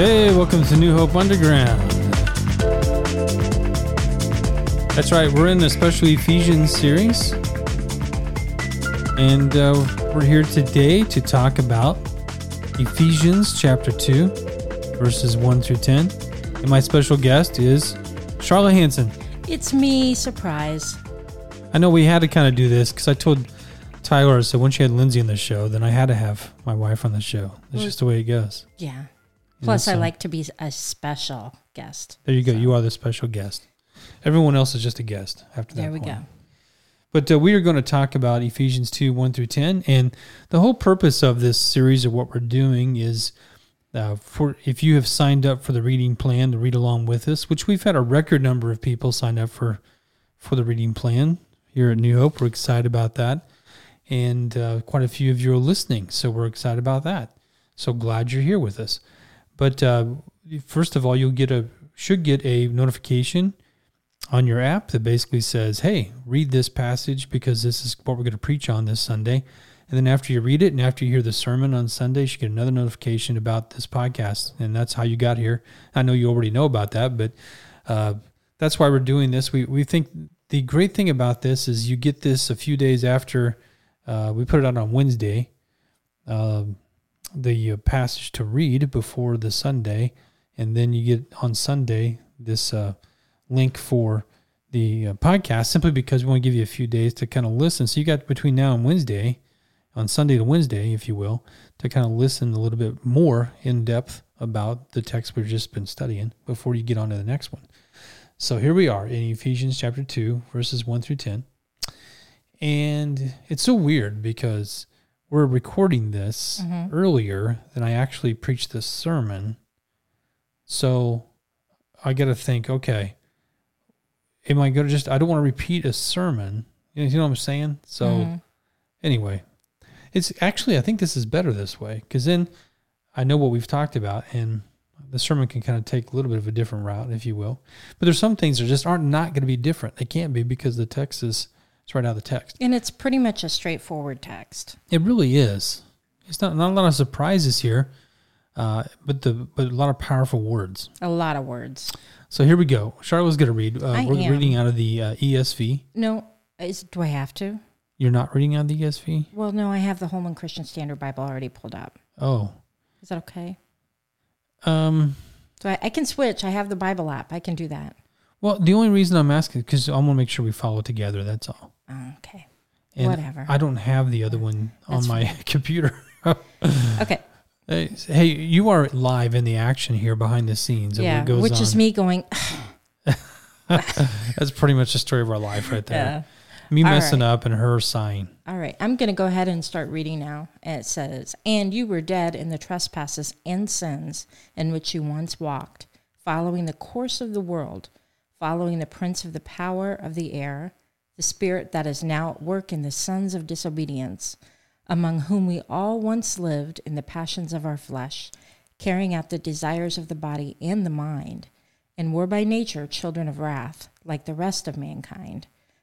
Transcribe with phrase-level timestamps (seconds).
[0.00, 1.78] Hey, welcome to New Hope Underground.
[4.92, 7.32] That's right, we're in a special Ephesians series.
[9.18, 9.74] And uh,
[10.14, 11.98] we're here today to talk about
[12.78, 14.28] Ephesians chapter 2,
[14.98, 16.10] verses 1 through 10.
[16.54, 17.98] And my special guest is
[18.40, 19.10] Charlotte Hanson.
[19.46, 20.96] It's me, surprise.
[21.72, 23.46] I know we had to kind of do this because I told
[24.02, 26.74] Tyler, so when she had Lindsay on the show, then I had to have my
[26.74, 27.52] wife on the show.
[27.68, 28.66] It's Well- just the way it goes.
[28.78, 29.04] Yeah.
[29.62, 32.18] Plus, I so- like to be a special guest.
[32.24, 32.52] There you go.
[32.52, 33.66] You are the special guest.
[34.24, 35.82] Everyone else is just a guest after that.
[35.82, 36.20] There we point.
[36.20, 36.26] go.
[37.12, 39.84] But uh, we are going to talk about Ephesians 2 1 through 10.
[39.86, 40.16] And
[40.48, 43.32] the whole purpose of this series of what we're doing is
[43.92, 47.26] uh, for if you have signed up for the reading plan to read along with
[47.28, 49.80] us, which we've had a record number of people sign up for
[50.38, 51.38] for the reading plan
[51.72, 52.40] here at New Hope.
[52.40, 53.48] We're excited about that.
[54.08, 56.08] And uh, quite a few of you are listening.
[56.10, 57.32] So we're excited about that.
[57.76, 59.00] So glad you're here with us.
[59.56, 60.06] But uh,
[60.66, 63.52] first of all, you'll get a should get a notification
[64.32, 68.24] on your app that basically says, "Hey, read this passage because this is what we're
[68.24, 69.44] going to preach on this Sunday."
[69.88, 72.26] And then after you read it and after you hear the sermon on Sunday, you
[72.28, 75.62] should get another notification about this podcast, and that's how you got here.
[75.94, 77.32] I know you already know about that, but
[77.86, 78.14] uh,
[78.58, 79.52] that's why we're doing this.
[79.52, 80.08] We we think
[80.50, 83.58] the great thing about this is you get this a few days after
[84.06, 85.50] uh, we put it out on Wednesday.
[86.26, 86.76] Um
[87.34, 90.12] the uh, passage to read before the Sunday,
[90.56, 92.94] and then you get on Sunday this uh,
[93.48, 94.26] link for
[94.72, 97.46] the uh, podcast simply because we want to give you a few days to kind
[97.46, 97.86] of listen.
[97.86, 99.40] So you got between now and Wednesday,
[99.96, 101.44] on Sunday to Wednesday, if you will,
[101.78, 105.72] to kind of listen a little bit more in depth about the text we've just
[105.72, 107.62] been studying before you get on to the next one.
[108.42, 111.44] So here we are in Ephesians chapter 2, verses 1 through 10.
[112.62, 114.86] And it's so weird because
[115.28, 119.58] we're recording this earlier than I actually preached this sermon.
[120.64, 121.26] So
[122.02, 123.16] I got to think, okay,
[124.48, 126.64] am I going to just, I don't want to repeat a sermon.
[126.94, 127.80] You know, what I'm saying?
[127.84, 128.42] So Mhm.
[129.02, 129.42] anyway,
[130.14, 132.48] it's actually, I think this is better this way because then
[133.14, 134.62] I know what we've talked about and
[135.10, 137.36] the sermon can kind of take a little bit of a different route, if you
[137.36, 137.60] will.
[137.98, 139.96] But there's some things that just aren't not going to be different.
[139.96, 141.48] They can't be because the text is,
[141.84, 142.56] it's right out of the text.
[142.60, 144.76] And it's pretty much a straightforward text.
[144.90, 145.82] It really is.
[146.28, 147.90] It's not not a lot of surprises here,
[148.54, 150.88] uh, but the but a lot of powerful words.
[151.02, 151.92] A lot of words.
[152.28, 152.94] So here we go.
[153.00, 153.82] Charlotte was going to read.
[153.82, 154.30] Uh, we're am.
[154.30, 155.80] reading out of the uh, ESV.
[155.96, 156.24] No,
[156.60, 157.58] is, do I have to?
[157.98, 159.26] You're not reading out of the ESV.
[159.32, 161.98] Well, no, I have the Holman Christian Standard Bible already pulled up.
[162.18, 162.52] Oh,
[163.02, 163.58] Is that okay?
[164.64, 165.16] Um.
[165.62, 166.42] So I, I can switch.
[166.42, 167.32] I have the Bible app.
[167.32, 167.94] I can do that.
[168.40, 171.22] Well, the only reason I'm asking because I want to make sure we follow together.
[171.22, 171.74] That's all.
[171.90, 172.46] Oh, okay.
[172.96, 173.44] And Whatever.
[173.48, 175.94] I don't have the other one on That's my computer.
[177.00, 177.18] Okay.
[177.66, 180.98] Hey, hey, you are live in the action here behind the scenes.
[180.98, 181.24] yeah.
[181.24, 182.24] Which is me going,
[183.68, 186.24] That's pretty much the story of our life right there.
[186.72, 187.26] Me All messing right.
[187.26, 188.28] up and her sighing.
[188.46, 190.48] All right, I'm going to go ahead and start reading now.
[190.62, 195.40] It says, And you were dead in the trespasses and sins in which you once
[195.40, 195.88] walked,
[196.24, 197.88] following the course of the world,
[198.38, 200.72] following the prince of the power of the air,
[201.16, 204.36] the spirit that is now at work in the sons of disobedience,
[204.86, 208.30] among whom we all once lived in the passions of our flesh,
[208.78, 211.48] carrying out the desires of the body and the mind,
[211.98, 215.48] and were by nature children of wrath, like the rest of mankind.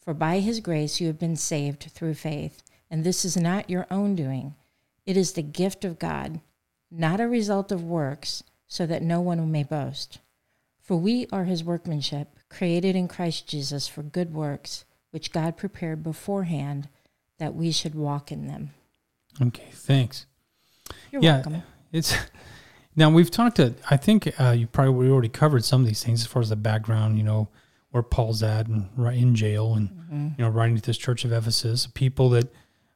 [0.00, 3.86] For by his grace you have been saved through faith, and this is not your
[3.90, 4.54] own doing.
[5.06, 6.40] It is the gift of God,
[6.90, 10.18] not a result of works, so that no one may boast.
[10.80, 16.02] For we are his workmanship, created in Christ Jesus for good works, which God prepared
[16.02, 16.88] beforehand
[17.38, 18.70] that we should walk in them.
[19.40, 20.26] Okay, thanks.
[21.12, 21.34] You're Yeah.
[21.36, 21.62] welcome.
[21.92, 22.14] It's
[22.96, 23.74] now we've talked to.
[23.90, 26.48] I think uh, you probably we already covered some of these things as far as
[26.48, 27.16] the background.
[27.18, 27.48] You know
[27.90, 29.90] where Paul's at and right in jail, and
[30.38, 32.52] you know writing to this church of Ephesus, people that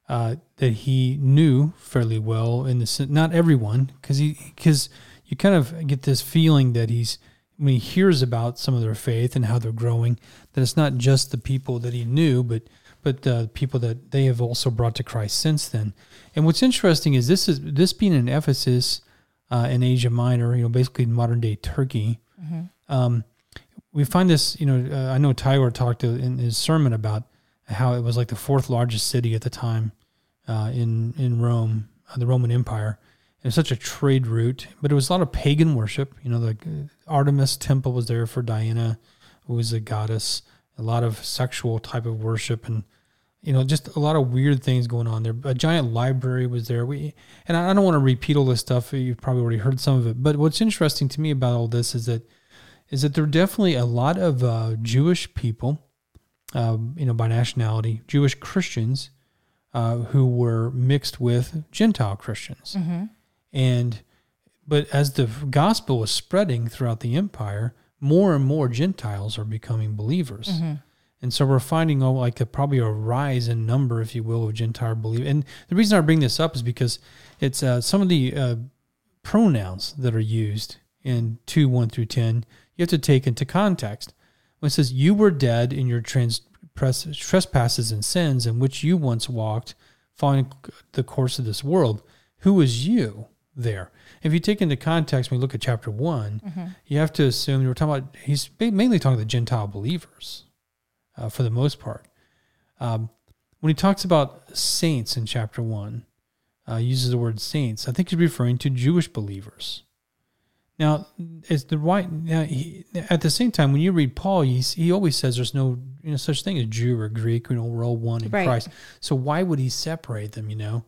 [0.09, 2.67] uh, that he knew fairly well.
[2.67, 4.89] In the not everyone, because he because
[5.27, 7.19] you kind of get this feeling that he's
[7.57, 10.19] when he hears about some of their faith and how they're growing,
[10.53, 12.63] that it's not just the people that he knew, but
[13.03, 15.93] but uh, people that they have also brought to Christ since then.
[16.35, 19.03] And what's interesting is this is this being in Ephesus
[19.51, 22.21] uh, in Asia Minor, you know, basically modern day Turkey.
[22.89, 23.25] Um,
[23.95, 27.23] we find this, you know, uh, I know Tyler talked in his sermon about
[27.69, 29.93] how it was like the fourth largest city at the time
[30.47, 32.99] uh, in in Rome, uh, the Roman Empire.
[33.43, 36.15] It was such a trade route, but it was a lot of pagan worship.
[36.23, 38.99] You know, the uh, Artemis temple was there for Diana,
[39.47, 40.43] who was a goddess.
[40.77, 42.83] A lot of sexual type of worship, and
[43.43, 45.37] you know, just a lot of weird things going on there.
[45.45, 46.85] A giant library was there.
[46.85, 47.15] We
[47.47, 48.93] and I I don't want to repeat all this stuff.
[48.93, 50.21] You've probably already heard some of it.
[50.21, 52.29] But what's interesting to me about all this is that
[52.91, 55.83] is that there are definitely a lot of uh, Jewish people,
[56.55, 59.11] um, you know, by nationality, Jewish Christians,
[59.73, 62.77] uh, who were mixed with Gentile Christians,
[63.53, 64.01] and
[64.67, 69.95] but as the gospel was spreading throughout the empire, more and more Gentiles are becoming
[69.97, 70.49] believers.
[71.21, 74.47] And so we're finding oh, like a, probably a rise in number, if you will,
[74.47, 75.27] of Gentile believers.
[75.27, 76.99] And the reason I bring this up is because
[77.41, 78.57] it's uh, some of the uh,
[79.23, 82.45] pronouns that are used in 2 1 through 10,
[82.77, 84.15] you have to take into context.
[84.59, 86.43] When it says, You were dead in your trans-
[86.75, 89.75] press- trespasses and sins in which you once walked,
[90.15, 90.53] following
[90.93, 92.03] the course of this world,
[92.39, 93.27] who was you
[93.57, 93.91] there?
[94.23, 97.67] If you take into context, when we look at chapter one, you have to assume
[97.67, 100.45] we're talking about, he's mainly talking to Gentile believers
[101.17, 102.07] uh, for the most part.
[102.81, 103.11] Um,
[103.61, 106.05] when he talks about saints in chapter one,
[106.69, 109.83] uh, uses the word saints, I think he's referring to Jewish believers.
[110.79, 111.07] Now,
[111.49, 112.43] is the right now?
[112.43, 115.79] He, at the same time, when you read Paul, he, he always says there's no
[116.03, 117.49] you know such thing as Jew or Greek.
[117.49, 118.45] You know, we're all one in Right.
[118.47, 118.69] Christ.
[119.01, 120.51] So why would he separate them?
[120.51, 120.85] You know,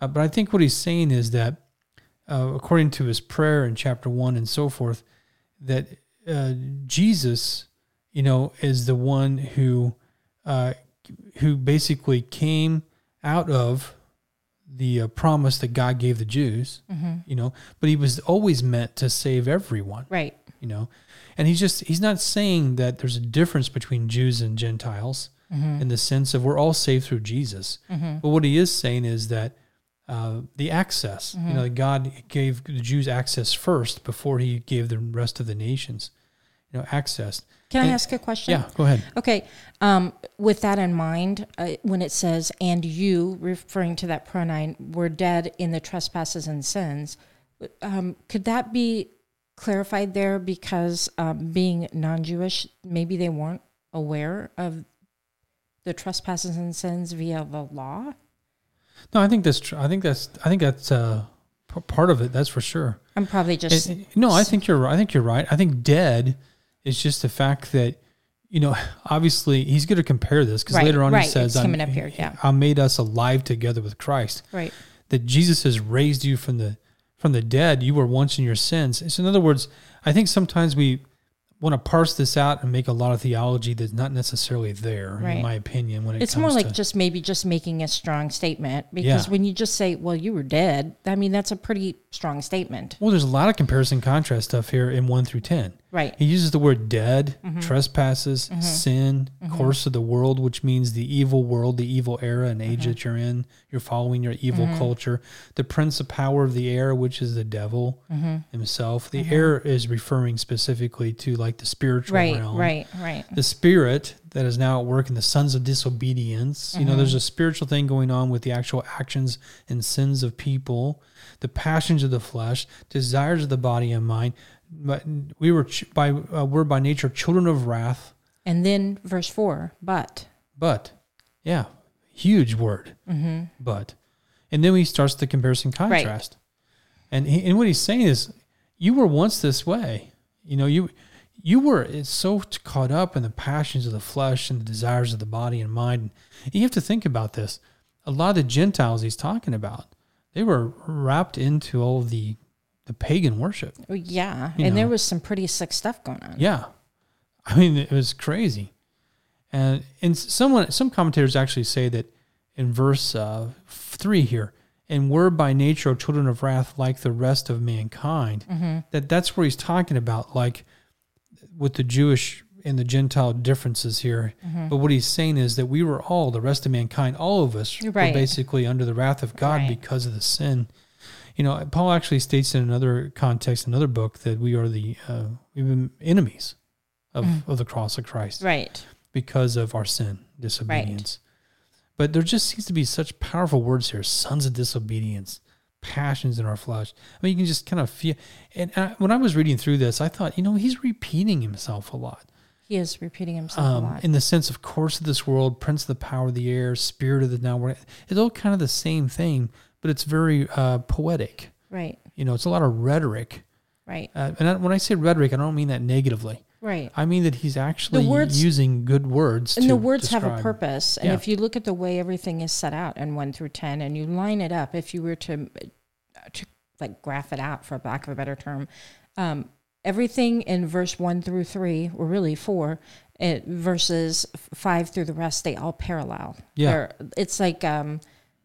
[0.00, 1.62] uh, but I think what he's saying is that,
[2.30, 5.02] uh, according to his prayer in chapter one and so forth,
[5.62, 5.86] that
[6.28, 6.52] uh,
[6.86, 7.66] Jesus,
[8.12, 9.94] you know, is the one who,
[10.44, 10.74] uh,
[11.36, 12.82] who basically came
[13.24, 13.94] out of
[14.74, 16.82] the uh, promise that God gave the Jews,
[17.26, 20.36] you know, but he was always meant to save everyone, Right.
[20.60, 20.88] you know,
[21.36, 25.88] and he's just, he's not saying that there's a difference between Jews and Gentiles in
[25.88, 27.78] the sense of we're all saved through Jesus.
[28.22, 29.56] But what he is saying is that
[30.08, 34.98] uh, the access, you know, God gave the Jews access first before he gave the
[34.98, 36.10] rest of the nations,
[36.72, 37.42] you know, access.
[37.72, 38.52] Can I ask a question?
[38.52, 39.02] Yeah, go ahead.
[39.16, 39.44] Okay.
[39.80, 44.76] Um, with that in mind, uh, when it says, and you, referring to that pronoun,
[44.78, 47.16] were dead in the trespasses and sins,
[47.80, 49.10] um, could that be
[49.56, 54.84] clarified there because um, being non Jewish, maybe they weren't aware of
[55.84, 58.12] the trespasses and sins via the law?
[59.14, 59.78] No, I think that's true.
[59.78, 61.24] I think that's, I think that's uh,
[61.72, 62.32] p- part of it.
[62.32, 63.00] That's for sure.
[63.16, 63.88] I'm probably just.
[63.88, 64.92] And- no, I think you're right.
[64.92, 65.46] I think you're right.
[65.50, 66.36] I think dead
[66.84, 67.96] is just the fact that
[68.50, 68.76] you know,
[69.06, 71.22] obviously he's going to compare this because Right, later on right.
[71.24, 72.36] he says, It's coming I'm- up here, yeah.
[72.42, 74.72] I made us alive together with Christ." right.
[75.08, 76.76] That Jesus has raised you from the
[77.16, 77.82] from the dead.
[77.82, 79.02] You were once in your sins.
[79.14, 79.68] So in other words,
[80.04, 81.00] I think sometimes we
[81.60, 85.20] want to parse this out and make a lot of theology that's not necessarily there,
[85.22, 85.36] Right.
[85.36, 86.04] in my opinion.
[86.04, 89.30] When it It's more like to, just maybe just making a strong statement because Yeah.
[89.30, 92.96] when you just say, well, you were dead, I mean, that's a pretty strong statement.
[93.00, 95.72] well, there's a lot of comparison contrast stuff here in one through ten.
[95.90, 96.14] Right.
[96.18, 97.60] He uses the word dead, Mm-hmm.
[97.60, 102.60] trespasses, sin, course of the world, which means the evil world, the evil era and
[102.60, 102.70] Mm-hmm.
[102.72, 103.44] age that you're in.
[103.70, 105.20] You're following your evil culture.
[105.56, 108.36] The prince of power of the air, which is the devil Mm-hmm.
[108.52, 109.10] himself.
[109.10, 112.36] The air is referring specifically to like the spiritual Right.
[112.36, 112.56] realm.
[112.56, 112.86] Right.
[112.98, 113.24] Right.
[113.34, 116.74] The spirit that is now at work in the sons of disobedience.
[116.78, 116.98] You know, Mm-hmm.
[116.98, 121.02] there's a spiritual thing going on with the actual actions and sins of people,
[121.40, 124.34] the passions of the flesh, desires of the body and mind.
[124.70, 125.04] But
[125.38, 128.14] we were ch- by uh, we're by nature children of wrath.
[128.46, 130.26] And then verse four, but.
[130.58, 130.92] But
[131.44, 131.64] yeah,
[132.10, 132.96] huge word.
[133.08, 133.44] Mm-hmm.
[133.60, 133.94] But
[134.50, 136.36] and then he starts the comparison contrast,
[137.10, 138.32] and he, and what he's saying is,
[138.78, 140.12] you were once this way.
[140.44, 140.88] You know you.
[141.42, 145.18] You were so caught up in the passions of the flesh and the desires of
[145.18, 146.10] the body and mind.
[146.44, 147.58] And you have to think about this.
[148.04, 149.86] A lot of the Gentiles he's talking about,
[150.34, 152.36] they were wrapped into all the
[152.86, 153.76] the pagan worship.
[153.88, 154.52] Yeah.
[154.56, 156.34] You and there was some pretty sick stuff going on.
[156.38, 156.64] Yeah,
[157.46, 158.72] I mean it was crazy,
[159.52, 162.12] and and someone some commentators actually say that
[162.56, 164.52] in verse uh, three here,
[164.88, 168.44] and we're by nature children of wrath like the rest of mankind.
[168.90, 170.64] That that's where he's talking about like
[171.62, 174.34] with the Jewish and the Gentile differences here.
[174.68, 177.56] But what he's saying is that we were all the rest of mankind, all of
[177.56, 177.94] us Right.
[177.94, 179.68] were basically under the wrath of God Right.
[179.68, 180.66] because of the sin.
[181.36, 185.24] You know, Paul actually states in another context, another book, that we are the uh,
[185.54, 186.56] we've been enemies
[187.14, 188.84] of, of the cross of Christ Right.
[189.12, 191.18] because of our sin, disobedience.
[191.96, 195.40] But there just seems to be such powerful words here: sons of disobedience,
[195.82, 196.94] passions in our flesh.
[196.96, 198.14] I mean, you can just kind of feel.
[198.54, 201.92] And I, when I was reading through this, I thought, you know, he's repeating himself
[201.92, 202.24] a lot.
[202.62, 204.04] He is repeating himself Um, a lot.
[204.04, 206.74] in the sense of course of this world, prince of the power of the air,
[206.74, 207.66] spirit of the now.
[208.08, 209.50] It's all kind of the same thing,
[209.82, 211.50] but it's very uh, poetic.
[211.68, 211.98] right.
[212.14, 213.42] You know, it's a lot of rhetoric.
[213.86, 214.10] Right.
[214.14, 216.44] Uh, and I, when I say rhetoric, I don't mean that negatively.
[216.62, 216.92] Right.
[216.96, 219.56] I mean that he's actually words- using good words.
[219.56, 220.96] And to the words have a purpose.
[220.96, 221.14] And Yeah.
[221.14, 223.98] if you look at the way everything is set out in 1 through 10 and
[223.98, 225.50] you line it up, if you were to,
[226.32, 226.46] to
[226.80, 228.68] like graph it out, for lack of a better term,
[229.16, 229.48] um,
[229.84, 232.78] everything in verse 1 through 3, or really 4,
[233.18, 236.36] it, verses 5 through the rest, they all parallel.
[236.54, 236.70] Yeah.
[236.70, 238.00] They're- It's like, um,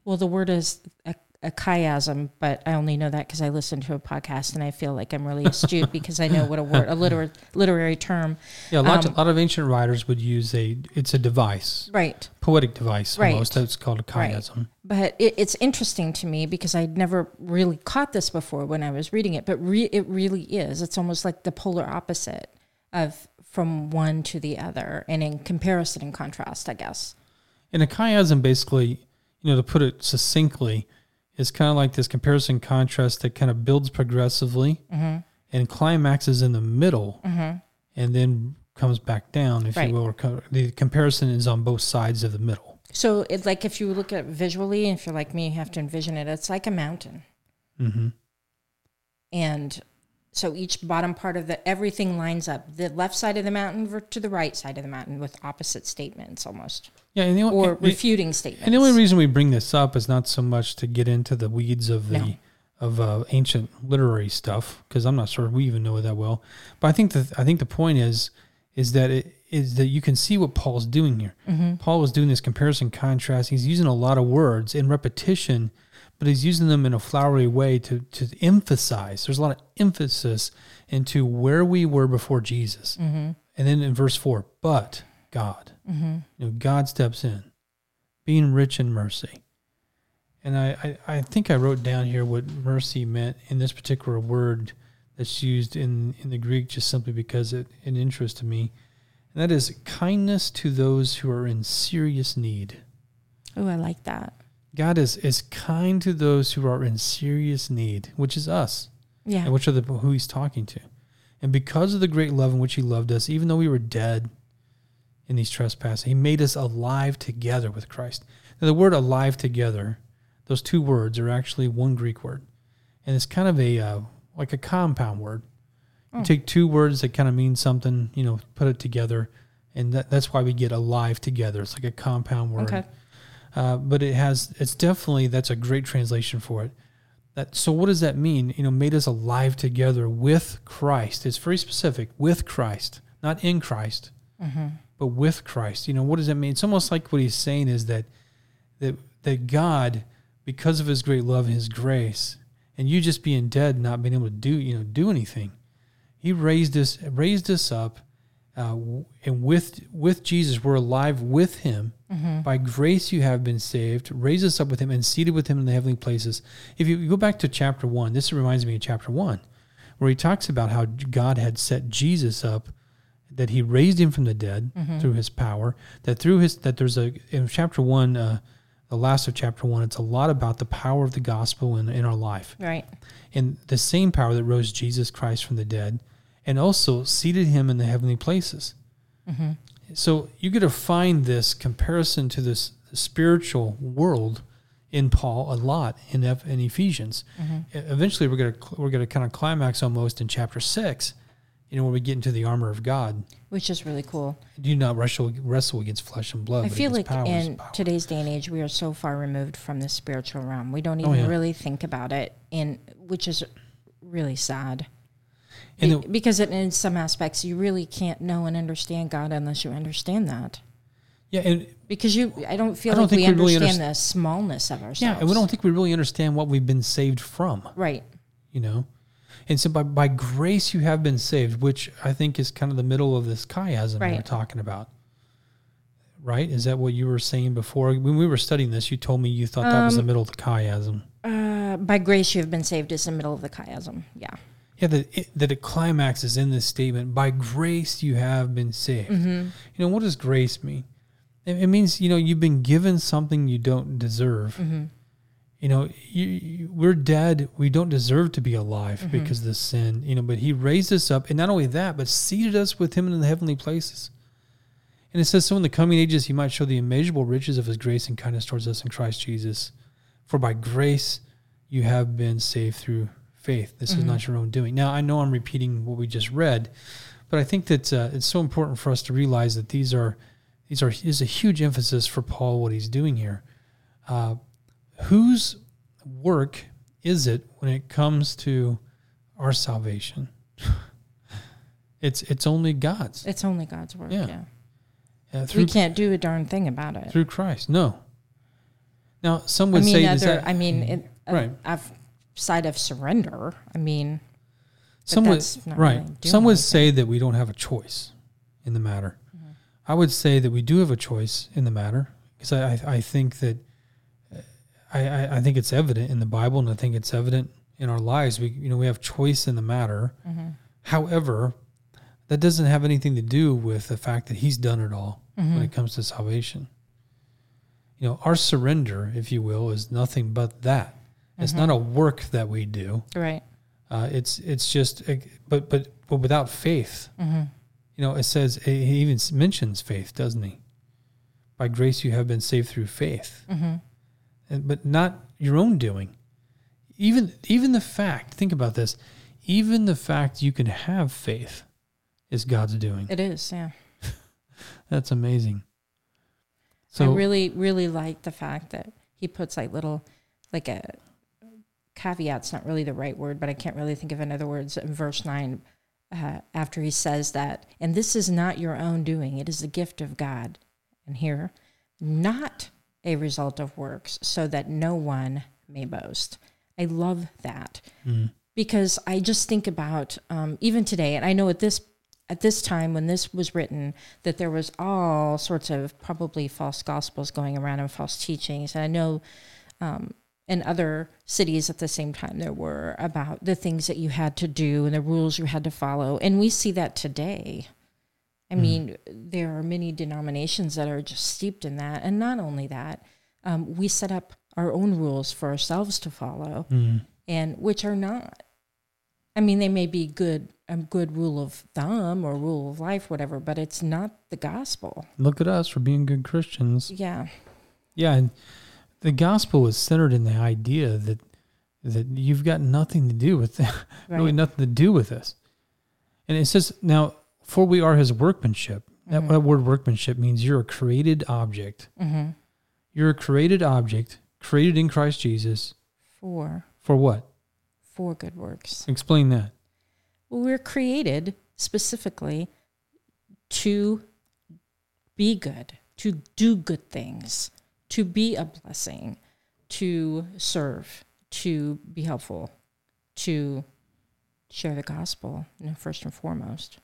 [0.06, 1.14] well, the word is a,
[1.44, 4.72] a chiasm, but I only know that because I listen to a podcast and I
[4.72, 8.38] feel like I'm really astute because I know what a word, a literary, literary term.
[8.72, 10.78] Yeah, a lot, Um, a lot of ancient writers would use a.
[10.96, 12.28] It's a device, Right.
[12.42, 13.34] poetic device Right.
[13.34, 13.54] almost.
[13.54, 14.34] That's called a Right.
[14.34, 14.68] chiasm.
[14.84, 18.90] But it, it's interesting to me because I'd never really caught this before when I
[18.90, 19.46] was reading it.
[19.46, 20.82] But re, it really is.
[20.82, 22.50] It's almost like the polar opposite
[22.92, 27.16] of from one to the other, and in comparison and contrast, I guess.
[27.72, 29.02] And a chiasm, basically,
[29.42, 30.88] you know, to put it succinctly,
[31.38, 35.18] is kind of like this comparison contrast that kind of builds progressively Mm-hmm.
[35.54, 39.88] and climaxes in the middle, and then comes back down, if Right.
[39.90, 40.04] you will.
[40.04, 42.80] Or co- the comparison is on both sides of the middle.
[42.92, 45.72] So it's like if you look at it visually, if you're like me, you have
[45.72, 46.28] to envision it.
[46.28, 47.24] It's like a mountain,
[47.78, 48.08] hmm
[49.34, 49.82] and
[50.32, 52.76] so each bottom part of the everything lines up.
[52.76, 55.88] The left side of the mountain to the right side of the mountain with opposite
[55.88, 58.66] statements, almost Yeah, and the, o- or and- refuting statements.
[58.66, 61.36] And the only reason we bring this up is not so much to get into
[61.36, 62.34] the weeds of the No.
[62.80, 66.44] of uh, ancient literary stuff because I'm not sure we even know it that well.
[66.80, 68.30] But I think the I think the point is
[68.76, 71.34] is that it is that you can see what Paul's doing here.
[71.80, 73.50] Paul was doing this comparison contrast.
[73.50, 75.72] He's using a lot of words in repetition,
[76.20, 79.26] but he's using them in a flowery way to to emphasize.
[79.26, 80.52] There's a lot of emphasis
[80.90, 82.98] into where we were before Jesus.
[83.00, 83.32] Mm-hmm.
[83.58, 86.18] And then in verse four, but God, mm-hmm.
[86.38, 87.52] you know, God steps in
[88.26, 89.44] being rich in mercy.
[90.44, 94.20] And I, I, I think I wrote down here what mercy meant in this particular
[94.20, 94.72] word
[95.18, 98.72] that's used in, in the Greek just simply because it, it interested me.
[99.34, 102.78] And that is kindness to those who are in serious need.
[103.56, 104.34] Oh, I like that.
[104.78, 108.90] God is, is kind to those who are in serious need, which is us,
[109.26, 109.44] Yeah.
[109.44, 110.80] and which are the who he's talking to.
[111.42, 113.80] And because of the great love in which he loved us, even though we were
[113.80, 114.30] dead
[115.28, 118.24] in these trespasses, he made us alive together with Christ.
[118.62, 119.98] Now, the word alive together,
[120.46, 122.44] those two words are actually one Greek word.
[123.06, 124.00] And it's kind of a uh,
[124.36, 125.42] like a compound word.
[126.14, 129.30] You take two words that kind of mean something, you know, put it together,
[129.76, 131.62] and that, that's why we get alive together.
[131.62, 132.64] It's like a compound word.
[132.64, 132.84] Okay.
[133.56, 136.72] Uh, but it has it's definitely that's a great translation for it.
[137.36, 138.54] That so what does that mean?
[138.58, 141.26] You know, made us alive together with Christ.
[141.26, 144.12] It's very specific with Christ, not in Christ,
[144.98, 145.88] but with Christ.
[145.88, 146.52] You know, what does that mean?
[146.52, 148.06] It's almost like what he's saying is that
[148.80, 150.04] that that God,
[150.46, 152.38] because of His great love and His grace,
[152.78, 155.52] and you just being dead, not being able to do you know do anything,
[156.18, 158.00] He raised us raised us up,
[158.58, 158.76] uh,
[159.26, 161.94] and with with Jesus we're alive with Him.
[162.44, 164.10] By grace you have been saved.
[164.14, 166.42] Raise us up with Him and seated with Him in the heavenly places.
[166.78, 169.42] If you go back to chapter one, this reminds me of chapter one,
[169.98, 172.70] where he talks about how God had set Jesus up
[173.30, 176.98] that he raised him from the dead through his power that through his that there's
[176.98, 178.40] a in chapter one uh,
[178.90, 181.90] the last of chapter one it's a lot about the power of the gospel in,
[181.90, 182.86] in our life Right.
[183.36, 186.00] and the same power that rose jesus christ from the dead
[186.48, 188.74] and also seated him in the heavenly places
[189.30, 189.52] mm-hmm.
[189.94, 194.42] so you get to find this comparison to this spiritual world
[194.92, 197.58] in paul a lot in, in ephesians mm-hmm.
[197.78, 201.14] E- eventually we're going to we're going to kind of climax almost in chapter 6
[201.70, 204.40] you know when we get into the armor of god Which is really cool.
[204.60, 206.64] do not wrestle wrestle against flesh and blood.
[206.66, 209.82] I feel like powers, in today's day and age, we are so far removed from
[209.82, 210.72] the spiritual realm.
[210.72, 211.28] We don't Oh, even yeah.
[211.28, 213.44] really think about it, in which is
[214.02, 214.88] really sad.
[215.80, 219.64] And Be- because it, in some aspects, you really can't know and understand God unless
[219.64, 220.60] you understand that.
[221.32, 223.94] yeah, and Because you, I don't feel I don't like we we really understand the
[223.94, 225.02] smallness of ourselves.
[225.02, 227.68] yeah, and we don't think we really understand what we've been saved from.
[227.76, 228.04] Right.
[228.52, 228.86] You know,
[229.50, 232.76] and so by by grace you have been saved, which I think is kind of
[232.78, 234.90] the middle of this chiasm we're talking about.
[236.24, 236.50] Right?
[236.50, 238.90] Is that what you were saying before when we were studying this?
[238.92, 241.04] You told me you thought that was the Um, middle of the chiasm.
[241.24, 244.04] Uh, by grace, you have been saved is the middle of the chiasm.
[244.16, 244.32] Yeah.
[244.78, 247.16] Yeah, that it, that it climaxes in this statement.
[247.16, 249.10] By grace you have been saved.
[249.10, 249.30] Mm-hmm.
[249.30, 250.84] You know what does grace mean?
[251.46, 254.56] It, it means you know you've been given something you don't deserve.
[254.58, 254.84] Mm-hmm.
[255.60, 257.50] You know, you, you, we're dead.
[257.58, 259.10] We don't deserve to be alive Mhm.
[259.12, 260.04] because of the sin.
[260.06, 262.94] You know, but He raised us up, and not only that, but seated us with
[262.94, 264.12] Him in the heavenly places.
[265.12, 267.66] And it says, so in the coming ages, He might show the immeasurable riches of
[267.66, 269.72] His grace and kindness towards us in Christ Jesus.
[270.28, 271.22] For by grace
[271.70, 273.10] you have been saved through
[273.48, 273.80] faith.
[273.80, 274.08] This is Mhm.
[274.08, 274.76] not your own doing.
[274.76, 276.70] Now, I know I'm repeating what we just read,
[277.30, 280.18] but I think that uh, it's so important for us to realize that these are
[280.68, 283.44] these are is a huge emphasis for Paul what he's doing here.
[284.10, 284.36] Uh,
[285.04, 285.56] whose
[286.06, 286.66] work
[287.04, 288.80] is it when it comes to
[289.38, 290.28] our salvation?
[292.02, 294.12] it's it's only God's It's only God's work.
[294.12, 294.28] Yeah.
[295.34, 295.42] Yeah.
[295.42, 297.12] uh, We can't do a darn thing about it.
[297.12, 297.70] through Christ.
[297.70, 298.00] No.
[299.24, 301.52] Now, some I would mean, say other, that I mean, it, uh, Right.
[301.66, 301.92] I've
[302.38, 303.54] side of surrender.
[303.74, 304.20] I mean,
[305.04, 306.00] some would that's not right.
[306.02, 306.62] really some would anything.
[306.64, 308.12] say that we don't have a choice
[308.66, 309.18] in the matter.
[309.36, 309.52] Mm-hmm.
[309.88, 312.82] I would say that we do have a choice in the matter because I, I
[312.96, 313.58] I think that
[314.94, 317.90] I, I I think it's evident in the Bible and I think it's evident in
[317.90, 318.40] our lives.
[318.40, 320.14] We you know we have choice in the matter.
[320.28, 320.50] Mm-hmm.
[320.84, 321.54] However,
[322.28, 325.60] that doesn't have anything to do with the fact that He's done it all when
[325.60, 325.64] Mhm.
[325.66, 326.68] it comes to salvation.
[328.00, 330.96] You know, our surrender, if you will, is nothing but that.
[331.40, 331.60] It's Mm-hmm.
[331.68, 333.04] not a work that we do.
[333.16, 333.44] right.
[333.90, 335.16] Uh, it's it's just, uh,
[335.48, 337.44] but but but without faith, Mm-hmm.
[337.96, 340.60] you know, it says he even mentions faith, doesn't he?
[341.58, 343.76] By grace you have been saved through faith, Mm-hmm.
[344.50, 346.18] and, but not your own doing.
[346.98, 348.98] Even even the fact, think about this,
[349.46, 351.64] even the fact you can have faith
[352.30, 353.08] is God's doing.
[353.10, 353.52] It is.
[353.54, 353.70] Yeah.
[354.90, 355.64] That's amazing.
[356.90, 360.04] So I really, really like the fact that he puts like little,
[360.52, 360.82] like a
[361.98, 364.94] caveat's not really the right word, but I can't really think of another words in
[364.94, 365.62] verse nine.
[366.10, 369.68] Uh, after he says that, and this is not your own doing; it is the
[369.68, 370.58] gift of God.
[371.06, 371.52] And here,
[372.00, 372.70] not
[373.04, 376.38] a result of works, so that no one may boast.
[376.80, 381.50] I love that mm, because I just think about um, even today, and I know
[381.50, 381.82] at this
[382.30, 386.84] at this time when this was written that there was all sorts of probably false
[386.84, 389.22] gospels going around and false teachings, and I know
[389.82, 390.14] um,
[390.48, 394.38] in other cities at the same time there were about the things that you had
[394.38, 397.68] to do and the rules you had to follow, and we see that today.
[398.50, 398.62] I Mhm.
[398.62, 403.04] mean, there are many denominations that are just steeped in that, and not only that,
[403.44, 407.96] um, we set up our own rules for ourselves to follow mm, and which are
[407.96, 408.42] not
[409.36, 413.08] i mean they may be good a good rule of thumb or rule of life
[413.12, 416.90] whatever but it's not the gospel look at us for being good Christians.
[416.90, 417.28] yeah
[417.94, 418.32] Yeah, and
[419.02, 421.20] the gospel is centered in the idea that
[421.84, 423.74] that you've got nothing to do with right
[424.10, 425.36] really nothing to do with this.
[426.28, 428.84] And it says now, for we are His workmanship.
[429.08, 429.30] That, Mhm.
[429.30, 431.88] that word workmanship means you're a created object.
[432.00, 432.32] mm-hmm.
[432.94, 435.76] You're a created object, created in Christ Jesus.
[436.20, 437.30] for For what?
[437.84, 439.52] for good works Explain that.
[440.30, 442.48] well we're created specifically
[443.50, 444.04] to
[445.16, 447.50] be good to do good things
[447.90, 449.18] to be a blessing
[449.70, 452.50] to serve to be helpful
[453.16, 453.64] to
[454.50, 456.80] share the gospel you know, first and foremost.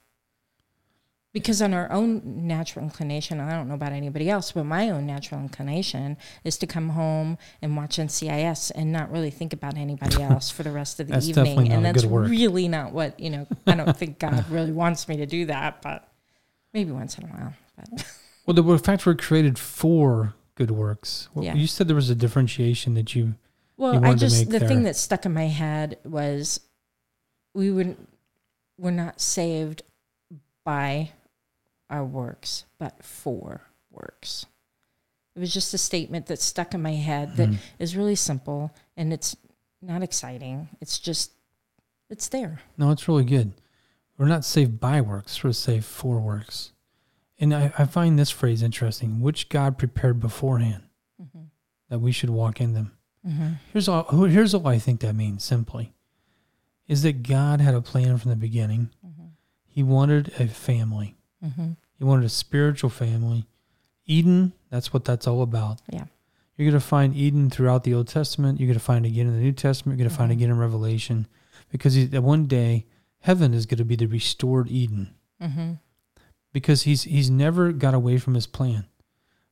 [1.32, 5.04] Because on our own natural inclination i don't know about anybody else but my own
[5.04, 10.22] natural inclination is to come home and watch ncis and not really think about anybody
[10.30, 11.72] else for the rest of the That's evening.
[11.72, 15.26] and that's really not what you know i don't think god really wants me to
[15.26, 16.08] do that but
[16.72, 18.06] maybe once in a while but
[18.46, 21.28] Well, the fact we're created for good works.
[21.34, 21.54] Well, Yeah.
[21.54, 23.34] You said there was a differentiation that you.
[23.76, 24.68] Well, you I just make the there.
[24.68, 26.60] thing that stuck in my head was
[27.54, 28.08] we wouldn't
[28.78, 29.82] we're not saved
[30.64, 31.10] by
[31.90, 34.46] our works, but for works.
[35.36, 37.58] It was just a statement that stuck in my head that Mhm.
[37.78, 39.36] is really simple and it's
[39.82, 40.68] not exciting.
[40.80, 41.32] It's just
[42.10, 42.60] it's there.
[42.76, 43.52] No, it's really good.
[44.18, 46.70] We're not saved by works, we're saved for works.
[47.38, 50.82] And I, I find this phrase interesting which God prepared beforehand
[51.22, 51.44] Mm-hmm.
[51.90, 52.92] that we should walk in them.
[53.26, 53.48] Mm-hmm.
[53.72, 55.92] Here's all, here's all I think that means simply
[56.88, 58.90] is that God had a plan from the beginning.
[59.06, 59.26] Mm-hmm.
[59.66, 61.70] He wanted a family, Mm-hmm.
[61.96, 63.46] He wanted a spiritual family.
[64.06, 65.80] Eden, that's what that's all about.
[65.90, 66.04] Yeah.
[66.56, 68.58] You're going to find Eden throughout the Old Testament.
[68.60, 69.98] You're going to find it again in the New Testament.
[69.98, 70.38] You're going to find it Mhm.
[70.38, 71.26] again in Revelation
[71.70, 72.86] because that one day
[73.20, 75.72] heaven is going to be the restored Eden Mm-hmm.
[76.54, 78.86] Because he's he's never got away from his plan,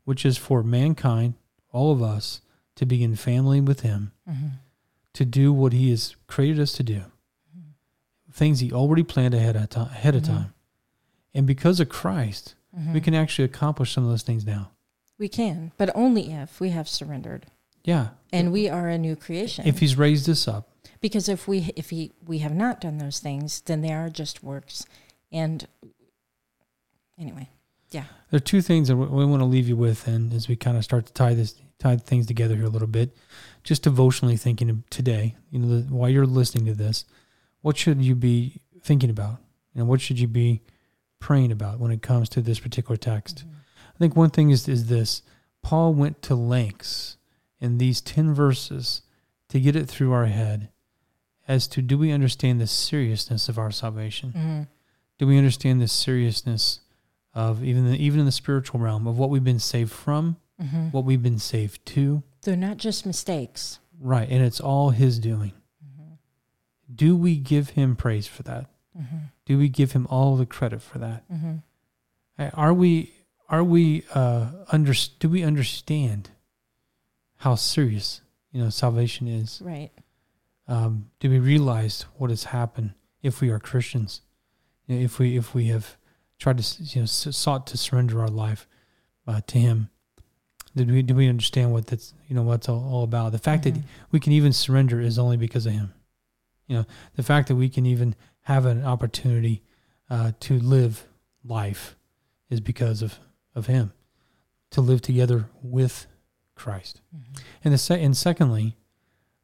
[0.04, 1.34] which is for mankind,
[1.70, 2.40] all of us,
[2.76, 4.46] to be in family with him, Mm-hmm.
[5.12, 7.02] to do what he has created us to do.
[8.32, 10.26] Things he already planned ahead of time, ahead of Mhm.
[10.26, 10.54] time.
[11.34, 12.94] And because of Christ, Mm-hmm.
[12.94, 14.70] we can actually accomplish some of those things now.
[15.18, 17.46] We can, but only if we have surrendered
[17.84, 18.10] Yeah.
[18.32, 19.66] and we are a new creation.
[19.66, 20.68] If he's raised us up.
[21.00, 24.42] because if we if he we have not done those things, then they are just
[24.44, 24.86] works.
[25.32, 25.66] And
[27.22, 27.48] anyway,
[27.90, 28.04] yeah.
[28.30, 30.76] There are two things that we want to leave you with, and as we kind
[30.76, 33.16] of start to tie this, tie things together here a little bit,
[33.62, 37.04] just devotionally thinking of today, you know, the, while you're listening to this,
[37.61, 39.38] what should you be thinking about,
[39.74, 40.62] and what should you be
[41.20, 43.44] praying about when it comes to this particular text?
[43.94, 45.22] I think one thing is is this:
[45.62, 47.16] Paul went to lengths
[47.61, 49.02] in these ten verses
[49.50, 50.70] to get it through our head
[51.46, 54.32] as to do we understand the seriousness of our salvation?
[54.32, 54.68] Mhm.
[55.18, 56.80] do we understand the seriousness
[57.35, 60.92] of even the, even in the spiritual realm of what we've been saved from, Mhm.
[60.92, 63.79] what we've been saved to, They're not just mistakes.
[63.99, 64.29] right?
[64.29, 65.53] And it's all His doing.
[66.95, 68.68] Do we give Him praise for that?
[68.99, 69.31] Mhm.
[69.47, 71.27] Do we give Him all the credit for that?
[71.31, 71.62] Mhm.
[72.38, 73.12] Uh, Are we
[73.49, 76.31] are we uh, under do we understand
[77.37, 79.61] how serious you know salvation is?
[79.64, 79.90] Right.
[80.68, 84.21] um, do we realize what has happened if we are Christians?
[84.87, 85.97] You know, if we if we have
[86.42, 88.66] tried to you know sought to surrender our life
[89.26, 89.88] uh, to Him,
[90.74, 93.33] did we do we understand what that's you know what's all, all about?
[93.33, 93.83] The fact that Mhm.
[94.11, 95.92] we can even surrender is only because of Him.
[96.66, 99.62] You know, the fact that we can even have an opportunity
[100.11, 101.07] uh, to live
[101.44, 101.96] life
[102.50, 103.18] is because of
[103.55, 103.92] of Him.
[104.70, 106.07] To live together with
[106.55, 107.00] Christ.
[107.14, 107.42] Mhm.
[107.64, 108.76] And the se- and secondly,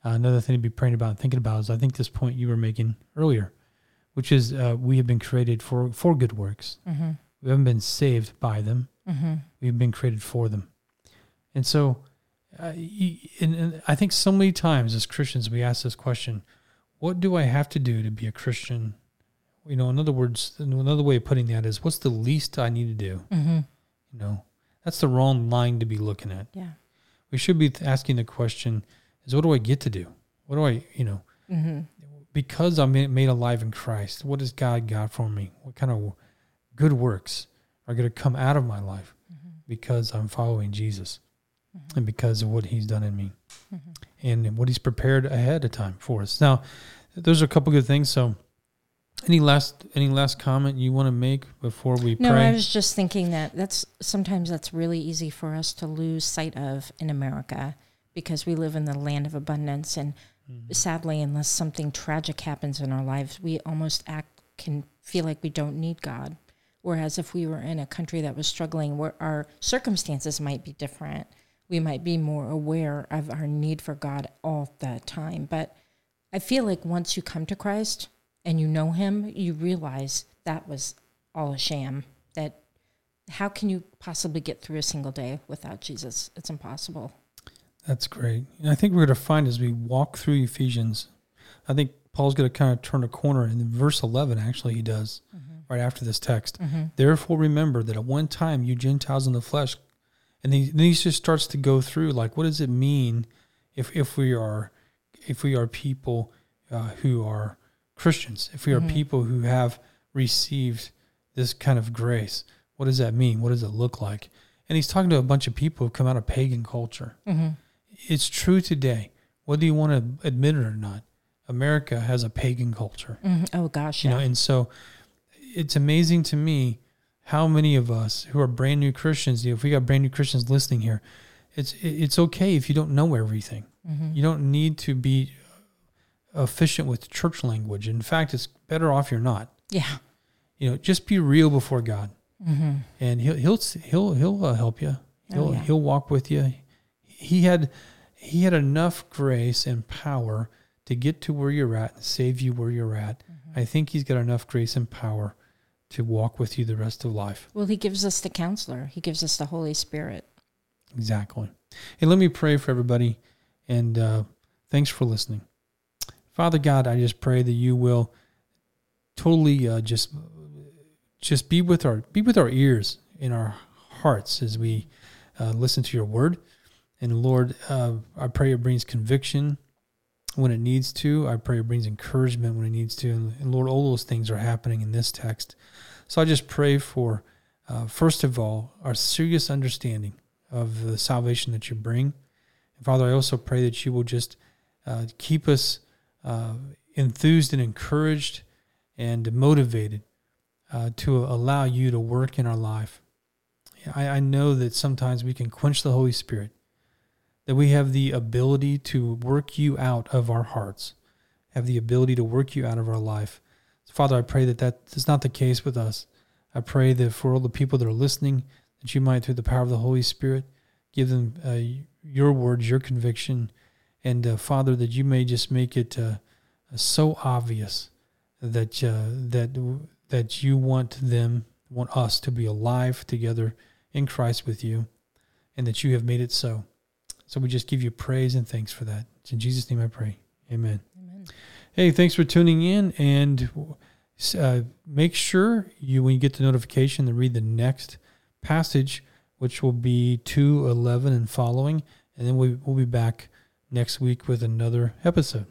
[0.05, 2.37] uh, another thing to be praying about and thinking about is I think this point
[2.37, 3.53] you were making earlier,
[4.19, 6.79] which is uh, we have been created for for good works.
[6.85, 7.19] Mhm.
[7.41, 8.89] We haven't been saved by them.
[9.07, 9.43] Mhm.
[9.61, 10.63] We've been created for them.
[11.55, 11.81] And so,
[12.59, 12.73] uh,
[13.43, 16.43] and, and I think so many times as Christians we ask this question:
[16.99, 18.95] What do I have to do to be a Christian?
[19.67, 22.71] You know, in other words, another way of putting that is, what's the least I
[22.71, 23.15] need to do?
[23.31, 23.67] Mhm.
[24.13, 24.43] You know,
[24.85, 26.47] that's the wrong line to be looking at.
[26.55, 26.73] Yeah.
[27.31, 28.85] We should be asking the question:
[29.27, 30.05] Is what do I get to do?
[30.47, 31.87] What do I, you know, Mhm.
[32.39, 35.51] Because I'm made alive in Christ, what has God got for me?
[35.63, 36.13] What kind of
[36.77, 37.49] good works
[37.89, 39.13] are going to come out of my life
[39.67, 41.19] because I'm following Jesus
[41.97, 43.33] and because of what He's done in me
[43.75, 43.81] Mhm.
[44.23, 46.41] and what He's prepared ahead of time for us?
[46.41, 46.63] Now,
[47.17, 48.09] those are a couple good things.
[48.09, 48.37] So,
[49.27, 52.47] any last any last comment you want to make before we No, pray?
[52.51, 56.57] I was just thinking that that's sometimes that's really easy for us to lose sight
[56.57, 57.75] of in America
[58.15, 60.15] because we live in the land of abundance and
[60.51, 60.73] Mm-hmm.
[60.73, 65.51] sadly unless something tragic happens in our lives, we almost act can feel like we
[65.51, 66.37] don't need God.
[66.81, 70.73] Whereas if we were in a country that was struggling where our circumstances might be
[70.73, 71.27] different,
[71.69, 75.47] we might be more aware of our need for God all the time.
[75.51, 75.77] But
[76.33, 78.09] I feel like once you come to Christ
[78.45, 80.95] and you know him, you realize that was
[81.35, 82.05] all a sham.
[82.35, 82.61] That
[83.29, 86.31] how can you possibly get through a single day without Jesus?
[86.37, 87.13] It's impossible.
[87.89, 88.45] That's great.
[88.61, 91.09] And I think we're going to find as we walk through Ephesians,
[91.67, 93.45] I think Paul's going to kind of turn a corner.
[93.45, 95.73] And in verse 11, actually, he does mm-hmm.
[95.73, 96.61] right after this text.
[96.61, 96.85] Mm-hmm.
[96.97, 99.79] Therefore, remember that at one time you Gentiles in the flesh,
[100.45, 103.27] and he, then he just starts to go through like, what does it mean
[103.75, 104.71] if if we are
[105.27, 106.31] if we are people
[106.71, 107.57] uh, who are
[107.95, 108.91] Christians, if we are mm-hmm.
[108.91, 109.81] people who have
[110.13, 110.91] received
[111.35, 112.45] this kind of grace,
[112.77, 113.41] what does that mean?
[113.41, 114.29] What does it look like?
[114.69, 117.17] And he's talking to a bunch of people who come out of pagan culture.
[118.07, 119.11] It's true today,
[119.45, 121.03] whether you want to admit it or not.
[121.49, 123.49] America has a pagan culture Mhm.
[123.55, 124.17] Oh gosh, you yeah.
[124.19, 124.69] know and so
[125.41, 126.79] it's amazing to me
[127.23, 130.03] how many of us who are brand new christians you know, if we got brand
[130.03, 131.01] new christians listening here
[131.57, 134.13] it's it's okay if you don't know everything Mm-hmm.
[134.13, 135.33] you don't need to be
[136.35, 139.99] efficient with church language in fact it's better off you're not yeah.
[140.59, 142.11] you know just be real before god
[142.47, 142.71] Mm-hmm.
[143.01, 144.97] and he'll he'll he'll he'll uh, help you
[145.33, 145.61] he'll Oh, yeah.
[145.63, 146.53] he'll walk with you
[147.21, 147.71] he had
[148.15, 150.49] he had enough grace and power
[150.87, 153.61] to get to where you're at and save you where you're at Mm-hmm.
[153.61, 155.35] i think he's got enough grace and power
[155.91, 158.87] to walk with you the rest of life Well, he gives us the counselor.
[158.87, 160.25] He gives us the Holy Spirit.
[160.95, 161.51] exactly
[162.01, 163.19] and let me pray for everybody
[163.69, 164.23] and uh,
[164.71, 165.41] thanks for listening
[166.33, 168.13] father god i just pray that you will
[169.17, 170.15] totally uh, just
[171.21, 173.57] just be with our be with our ears in our
[174.03, 174.87] hearts as we
[175.41, 176.39] uh, listen to your word
[177.01, 179.59] and lord uh, i pray it brings conviction
[180.39, 181.27] when it needs to.
[181.27, 183.11] I pray it brings encouragement when it needs to.
[183.11, 185.57] And, lord all those things are happening in this text.
[186.07, 187.25] So i just pray for
[187.69, 190.15] uh, first of all our serious understanding
[190.51, 192.13] of the salvation that you bring.
[192.77, 194.37] And father i also pray that you will just
[194.87, 195.81] uh, keep us
[196.25, 196.55] uh,
[196.95, 198.43] enthused and encouraged
[198.97, 200.03] and motivated
[200.73, 203.01] uh, to allow you to work in our life.
[203.95, 206.51] I, I know that sometimes we can quench the Holy Spirit,
[207.49, 210.93] that we have the ability to work you out of our hearts,
[211.55, 213.41] have the ability to work you out of our life.
[213.91, 216.07] Father, I pray that that is not the case with us.
[216.55, 218.45] I pray that for all the people that are listening,
[218.83, 220.45] that you might, through the power of the Holy Spirit,
[220.93, 221.57] give them uh,
[222.03, 223.51] your words, your conviction,
[224.05, 226.17] and uh, Father, that you may just make it uh,
[226.77, 227.89] so obvious
[228.43, 229.81] that uh, that
[230.11, 233.57] that you want them, want us to be alive together
[233.95, 234.87] in Christ with you,
[235.57, 236.65] and that you have made it so.
[237.29, 239.05] So we just give you praise and thanks for that.
[239.21, 240.19] It's in Jesus' name I pray.
[240.51, 240.81] Amen.
[240.99, 241.27] Amen.
[241.75, 243.51] Hey, thanks for tuning in, and
[244.37, 247.99] uh, make sure you, when you get the notification, to read the next
[248.41, 249.05] passage,
[249.37, 251.83] which will be two eleven and following,
[252.17, 253.29] and then we, we'll be back
[253.71, 255.47] next week with another episode.